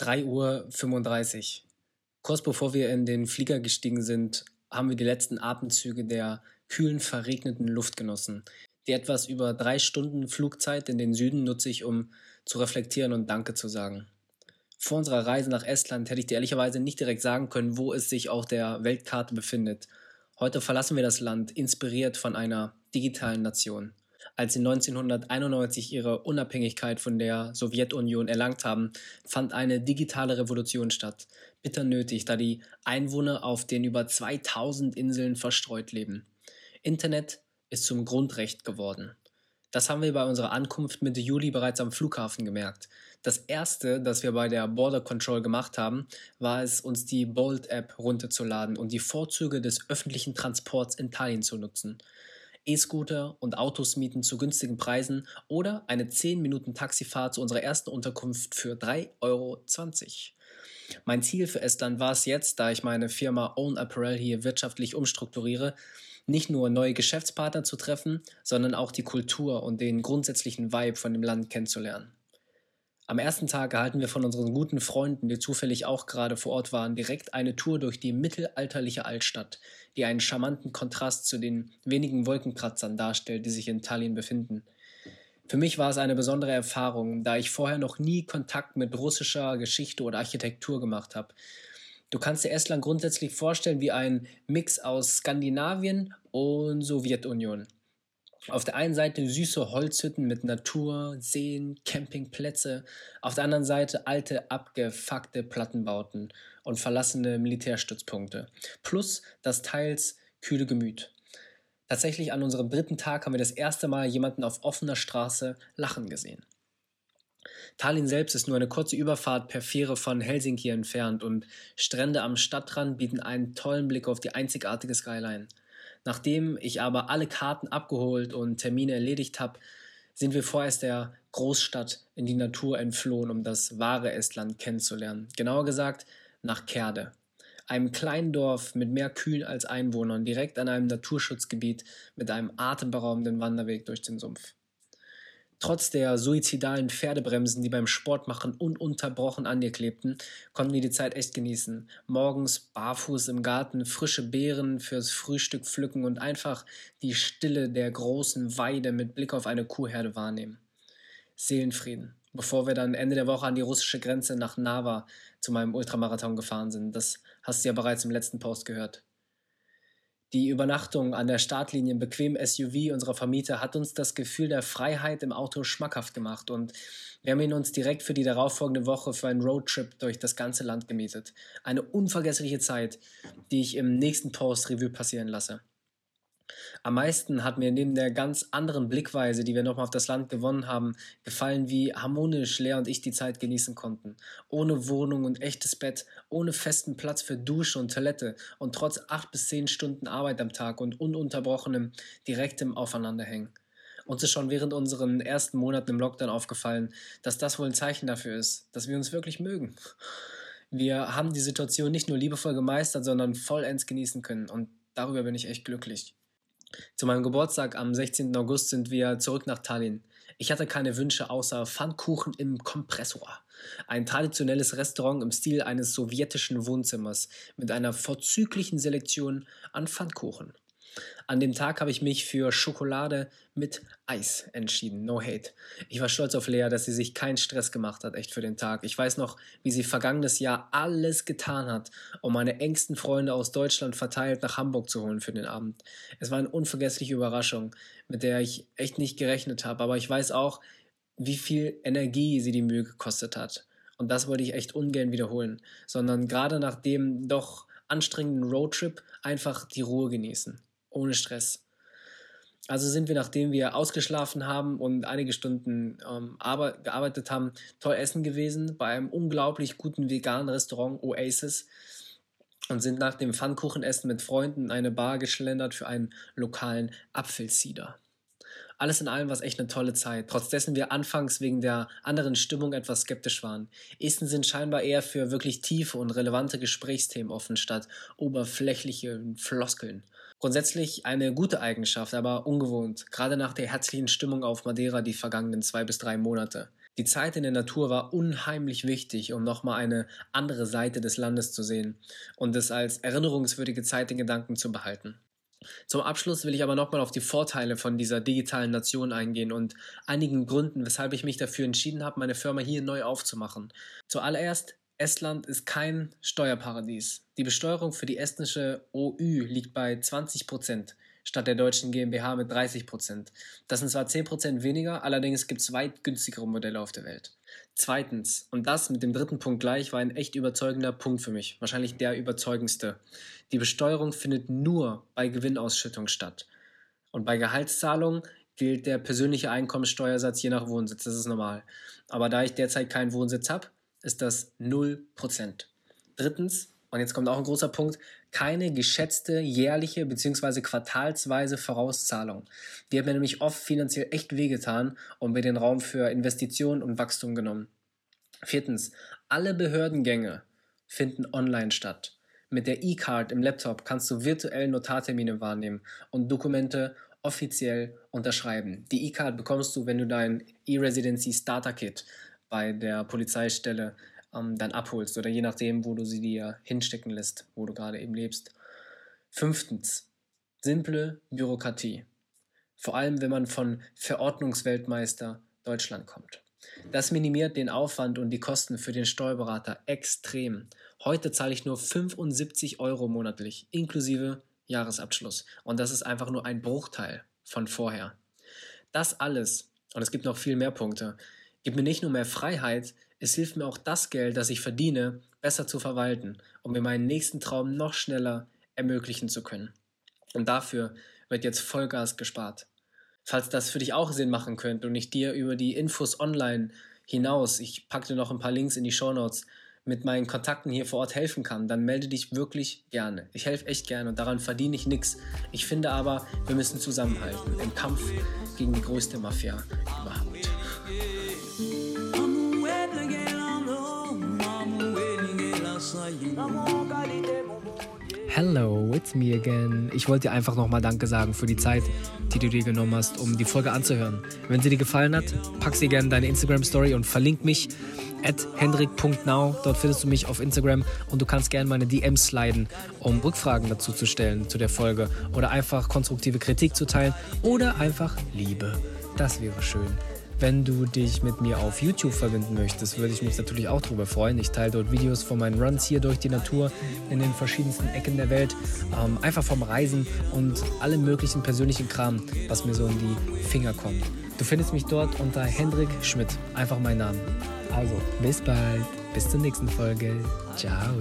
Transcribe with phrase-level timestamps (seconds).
[0.00, 1.68] 3.35 Uhr.
[2.22, 7.00] Kurz bevor wir in den Flieger gestiegen sind, haben wir die letzten Atemzüge der kühlen,
[7.00, 8.42] verregneten Luft genossen.
[8.86, 12.12] Die etwas über drei Stunden Flugzeit in den Süden nutze ich, um
[12.46, 14.06] zu reflektieren und Danke zu sagen.
[14.78, 18.08] Vor unserer Reise nach Estland hätte ich dir ehrlicherweise nicht direkt sagen können, wo es
[18.08, 19.86] sich auf der Weltkarte befindet.
[20.38, 23.92] Heute verlassen wir das Land, inspiriert von einer digitalen Nation
[24.36, 28.92] als sie 1991 ihre Unabhängigkeit von der Sowjetunion erlangt haben,
[29.24, 31.26] fand eine digitale Revolution statt.
[31.62, 36.26] Bitter nötig, da die Einwohner auf den über 2000 Inseln verstreut leben.
[36.82, 39.12] Internet ist zum Grundrecht geworden.
[39.70, 42.88] Das haben wir bei unserer Ankunft Mitte Juli bereits am Flughafen gemerkt.
[43.22, 46.08] Das erste, das wir bei der Border Control gemacht haben,
[46.38, 51.42] war es, uns die Bolt App runterzuladen und die Vorzüge des öffentlichen Transports in Tallinn
[51.42, 51.98] zu nutzen.
[52.64, 57.90] E-Scooter und Autos mieten zu günstigen Preisen oder eine 10 Minuten Taxifahrt zu unserer ersten
[57.90, 59.64] Unterkunft für 3,20 Euro.
[61.04, 64.94] Mein Ziel für Estland war es jetzt, da ich meine Firma Own Apparel hier wirtschaftlich
[64.94, 65.74] umstrukturiere,
[66.26, 71.12] nicht nur neue Geschäftspartner zu treffen, sondern auch die Kultur und den grundsätzlichen Vibe von
[71.12, 72.12] dem Land kennenzulernen.
[73.10, 76.72] Am ersten Tag erhalten wir von unseren guten Freunden, die zufällig auch gerade vor Ort
[76.72, 79.58] waren, direkt eine Tour durch die mittelalterliche Altstadt,
[79.96, 84.62] die einen charmanten Kontrast zu den wenigen Wolkenkratzern darstellt, die sich in Tallinn befinden.
[85.48, 89.58] Für mich war es eine besondere Erfahrung, da ich vorher noch nie Kontakt mit russischer
[89.58, 91.34] Geschichte oder Architektur gemacht habe.
[92.10, 97.66] Du kannst dir Estland grundsätzlich vorstellen wie ein Mix aus Skandinavien und Sowjetunion.
[98.48, 102.84] Auf der einen Seite süße Holzhütten mit Natur, Seen, Campingplätze,
[103.20, 106.32] auf der anderen Seite alte, abgefuckte Plattenbauten
[106.64, 108.48] und verlassene Militärstützpunkte.
[108.82, 111.12] Plus das teils kühle Gemüt.
[111.88, 116.08] Tatsächlich an unserem dritten Tag haben wir das erste Mal jemanden auf offener Straße lachen
[116.08, 116.46] gesehen.
[117.76, 121.46] Tallinn selbst ist nur eine kurze Überfahrt per Fähre von Helsinki entfernt und
[121.76, 125.48] Strände am Stadtrand bieten einen tollen Blick auf die einzigartige Skyline.
[126.04, 129.58] Nachdem ich aber alle Karten abgeholt und Termine erledigt habe,
[130.14, 135.28] sind wir vorerst der Großstadt in die Natur entflohen, um das wahre Estland kennenzulernen.
[135.36, 136.06] Genauer gesagt
[136.42, 137.12] nach Kerde,
[137.66, 141.84] einem kleinen Dorf mit mehr Kühen als Einwohnern, direkt an einem Naturschutzgebiet
[142.16, 144.54] mit einem atemberaubenden Wanderweg durch den Sumpf.
[145.60, 150.16] Trotz der suizidalen Pferdebremsen, die beim Sportmachen ununterbrochen an dir klebten,
[150.54, 151.86] konnten wir die Zeit echt genießen.
[152.06, 156.64] Morgens barfuß im Garten, frische Beeren fürs Frühstück pflücken und einfach
[157.02, 160.58] die Stille der großen Weide mit Blick auf eine Kuhherde wahrnehmen.
[161.36, 162.14] Seelenfrieden.
[162.32, 165.06] Bevor wir dann Ende der Woche an die russische Grenze nach Nava
[165.40, 166.96] zu meinem Ultramarathon gefahren sind.
[166.96, 169.02] Das hast du ja bereits im letzten Post gehört.
[170.32, 174.62] Die Übernachtung an der Startlinie im bequemen SUV unserer Vermieter hat uns das Gefühl der
[174.62, 176.72] Freiheit im Auto schmackhaft gemacht und
[177.22, 180.62] wir haben ihn uns direkt für die darauffolgende Woche für einen Roadtrip durch das ganze
[180.62, 181.34] Land gemietet.
[181.64, 183.00] Eine unvergessliche Zeit,
[183.50, 185.60] die ich im nächsten Post Revue passieren lasse.
[186.82, 190.28] Am meisten hat mir neben der ganz anderen Blickweise, die wir nochmal auf das Land
[190.28, 194.16] gewonnen haben, gefallen, wie harmonisch Lea und ich die Zeit genießen konnten.
[194.48, 199.30] Ohne Wohnung und echtes Bett, ohne festen Platz für Dusche und Toilette und trotz acht
[199.30, 201.92] bis zehn Stunden Arbeit am Tag und ununterbrochenem
[202.26, 203.50] direktem Aufeinanderhängen.
[204.06, 208.06] Uns ist schon während unseren ersten Monaten im Lockdown aufgefallen, dass das wohl ein Zeichen
[208.06, 209.76] dafür ist, dass wir uns wirklich mögen.
[210.70, 215.34] Wir haben die Situation nicht nur liebevoll gemeistert, sondern vollends genießen können und darüber bin
[215.34, 216.14] ich echt glücklich.
[216.96, 218.36] Zu meinem Geburtstag am 16.
[218.36, 220.02] August sind wir zurück nach Tallinn.
[220.38, 223.40] Ich hatte keine Wünsche außer Pfannkuchen im Kompressor.
[223.86, 230.54] Ein traditionelles Restaurant im Stil eines sowjetischen Wohnzimmers mit einer vorzüglichen Selektion an Pfannkuchen.
[231.26, 235.04] An dem Tag habe ich mich für Schokolade mit Eis entschieden.
[235.04, 235.50] No hate.
[235.88, 238.56] Ich war stolz auf Lea, dass sie sich keinen Stress gemacht hat, echt für den
[238.56, 238.84] Tag.
[238.84, 241.90] Ich weiß noch, wie sie vergangenes Jahr alles getan hat,
[242.20, 245.82] um meine engsten Freunde aus Deutschland verteilt nach Hamburg zu holen für den Abend.
[246.18, 247.76] Es war eine unvergessliche Überraschung,
[248.08, 249.84] mit der ich echt nicht gerechnet habe.
[249.84, 250.60] Aber ich weiß auch,
[251.16, 253.66] wie viel Energie sie die Mühe gekostet hat.
[253.98, 259.68] Und das wollte ich echt ungern wiederholen, sondern gerade nach dem doch anstrengenden Roadtrip einfach
[259.68, 260.60] die Ruhe genießen
[260.90, 261.64] ohne Stress.
[262.68, 268.22] Also sind wir, nachdem wir ausgeschlafen haben und einige Stunden ähm, gearbeitet haben, toll essen
[268.22, 271.66] gewesen bei einem unglaublich guten veganen Restaurant Oasis
[272.68, 277.98] und sind nach dem Pfannkuchenessen mit Freunden in eine Bar geschlendert für einen lokalen Apfelcider.
[278.78, 281.88] Alles in allem war es echt eine tolle Zeit, trotz dessen wir anfangs wegen der
[282.02, 283.68] anderen Stimmung etwas skeptisch waren.
[283.98, 290.02] Esten sind scheinbar eher für wirklich tiefe und relevante Gesprächsthemen offen, statt oberflächliche Floskeln.
[290.40, 295.60] Grundsätzlich eine gute Eigenschaft, aber ungewohnt, gerade nach der herzlichen Stimmung auf Madeira die vergangenen
[295.60, 296.70] zwei bis drei Monate.
[296.96, 301.52] Die Zeit in der Natur war unheimlich wichtig, um nochmal eine andere Seite des Landes
[301.52, 301.98] zu sehen
[302.36, 305.20] und es als erinnerungswürdige Zeit in Gedanken zu behalten.
[305.86, 309.74] Zum Abschluss will ich aber nochmal auf die Vorteile von dieser digitalen Nation eingehen und
[310.06, 313.70] einigen Gründen, weshalb ich mich dafür entschieden habe, meine Firma hier neu aufzumachen.
[314.08, 317.22] Zuallererst, Estland ist kein Steuerparadies.
[317.38, 320.94] Die Besteuerung für die estnische OÜ liegt bei 20 Prozent
[321.24, 323.32] statt der deutschen GmbH mit 30 Prozent.
[323.66, 327.32] Das sind zwar 10 Prozent weniger, allerdings gibt es weit günstigere Modelle auf der Welt.
[327.74, 331.58] Zweitens, und das mit dem dritten Punkt gleich, war ein echt überzeugender Punkt für mich,
[331.60, 333.00] wahrscheinlich der überzeugendste.
[333.52, 336.46] Die Besteuerung findet nur bei Gewinnausschüttung statt.
[337.10, 338.22] Und bei Gehaltszahlungen
[338.56, 341.62] gilt der persönliche Einkommensteuersatz je nach Wohnsitz, das ist normal.
[342.10, 343.68] Aber da ich derzeit keinen Wohnsitz habe,
[344.02, 345.66] ist das 0%.
[346.16, 347.98] Drittens, und jetzt kommt auch ein großer Punkt,
[348.32, 350.60] keine geschätzte jährliche bzw.
[350.60, 352.44] quartalsweise Vorauszahlung.
[352.90, 356.98] Die hat mir nämlich oft finanziell echt wehgetan und mir den Raum für Investitionen und
[356.98, 357.68] Wachstum genommen.
[358.42, 358.92] Viertens,
[359.28, 360.42] alle Behördengänge
[360.86, 362.16] finden online statt.
[362.48, 368.86] Mit der E-Card im Laptop kannst du virtuell Notartermine wahrnehmen und Dokumente offiziell unterschreiben.
[368.90, 372.04] Die E-Card bekommst du, wenn du dein E-Residency Starter Kit
[372.50, 373.96] bei der Polizeistelle
[374.34, 377.98] ähm, dann abholst oder je nachdem, wo du sie dir hinstecken lässt, wo du gerade
[377.98, 378.54] eben lebst.
[379.30, 380.08] Fünftens,
[380.60, 382.04] simple Bürokratie.
[382.76, 386.42] Vor allem, wenn man von Verordnungsweltmeister Deutschland kommt.
[386.92, 390.68] Das minimiert den Aufwand und die Kosten für den Steuerberater extrem.
[391.04, 395.46] Heute zahle ich nur 75 Euro monatlich, inklusive Jahresabschluss.
[395.64, 398.14] Und das ist einfach nur ein Bruchteil von vorher.
[398.92, 401.16] Das alles, und es gibt noch viel mehr Punkte,
[401.62, 405.20] gibt mir nicht nur mehr Freiheit, es hilft mir auch das Geld, das ich verdiene,
[405.40, 408.46] besser zu verwalten, um mir meinen nächsten Traum noch schneller
[408.76, 409.72] ermöglichen zu können.
[410.32, 410.94] Und dafür
[411.28, 412.66] wird jetzt Vollgas gespart.
[413.24, 416.70] Falls das für dich auch Sinn machen könnte und ich dir über die Infos online
[417.06, 419.46] hinaus, ich packe dir noch ein paar Links in die Show Notes,
[419.84, 423.28] mit meinen Kontakten hier vor Ort helfen kann, dann melde dich wirklich gerne.
[423.32, 425.16] Ich helfe echt gerne und daran verdiene ich nichts.
[425.52, 428.02] Ich finde aber, wir müssen zusammenhalten im Kampf
[428.58, 429.62] gegen die größte Mafia
[430.02, 430.59] überhaupt.
[438.28, 439.90] Hello, it's me again.
[439.92, 441.82] Ich wollte dir einfach nochmal Danke sagen für die Zeit,
[442.32, 444.22] die du dir genommen hast, um die Folge anzuhören.
[444.48, 445.24] Wenn sie dir gefallen hat,
[445.58, 447.68] pack sie gerne in deine Instagram-Story und verlink mich
[448.22, 449.56] at hendrik.now.
[449.64, 452.68] Dort findest du mich auf Instagram und du kannst gerne meine DMs sliden,
[453.00, 457.80] um Rückfragen dazu zu stellen zu der Folge oder einfach konstruktive Kritik zu teilen oder
[457.80, 458.78] einfach Liebe.
[459.16, 459.88] Das wäre schön.
[460.40, 464.06] Wenn du dich mit mir auf YouTube verbinden möchtest, würde ich mich natürlich auch darüber
[464.06, 464.38] freuen.
[464.38, 466.72] Ich teile dort Videos von meinen Runs hier durch die Natur
[467.10, 468.56] in den verschiedensten Ecken der Welt.
[469.04, 473.74] Ähm, einfach vom Reisen und allem möglichen persönlichen Kram, was mir so in die Finger
[473.74, 474.02] kommt.
[474.38, 476.28] Du findest mich dort unter Hendrik Schmidt.
[476.54, 477.18] Einfach mein Name.
[477.76, 478.86] Also, bis bald.
[479.12, 480.16] Bis zur nächsten Folge.
[480.56, 480.94] Ciao.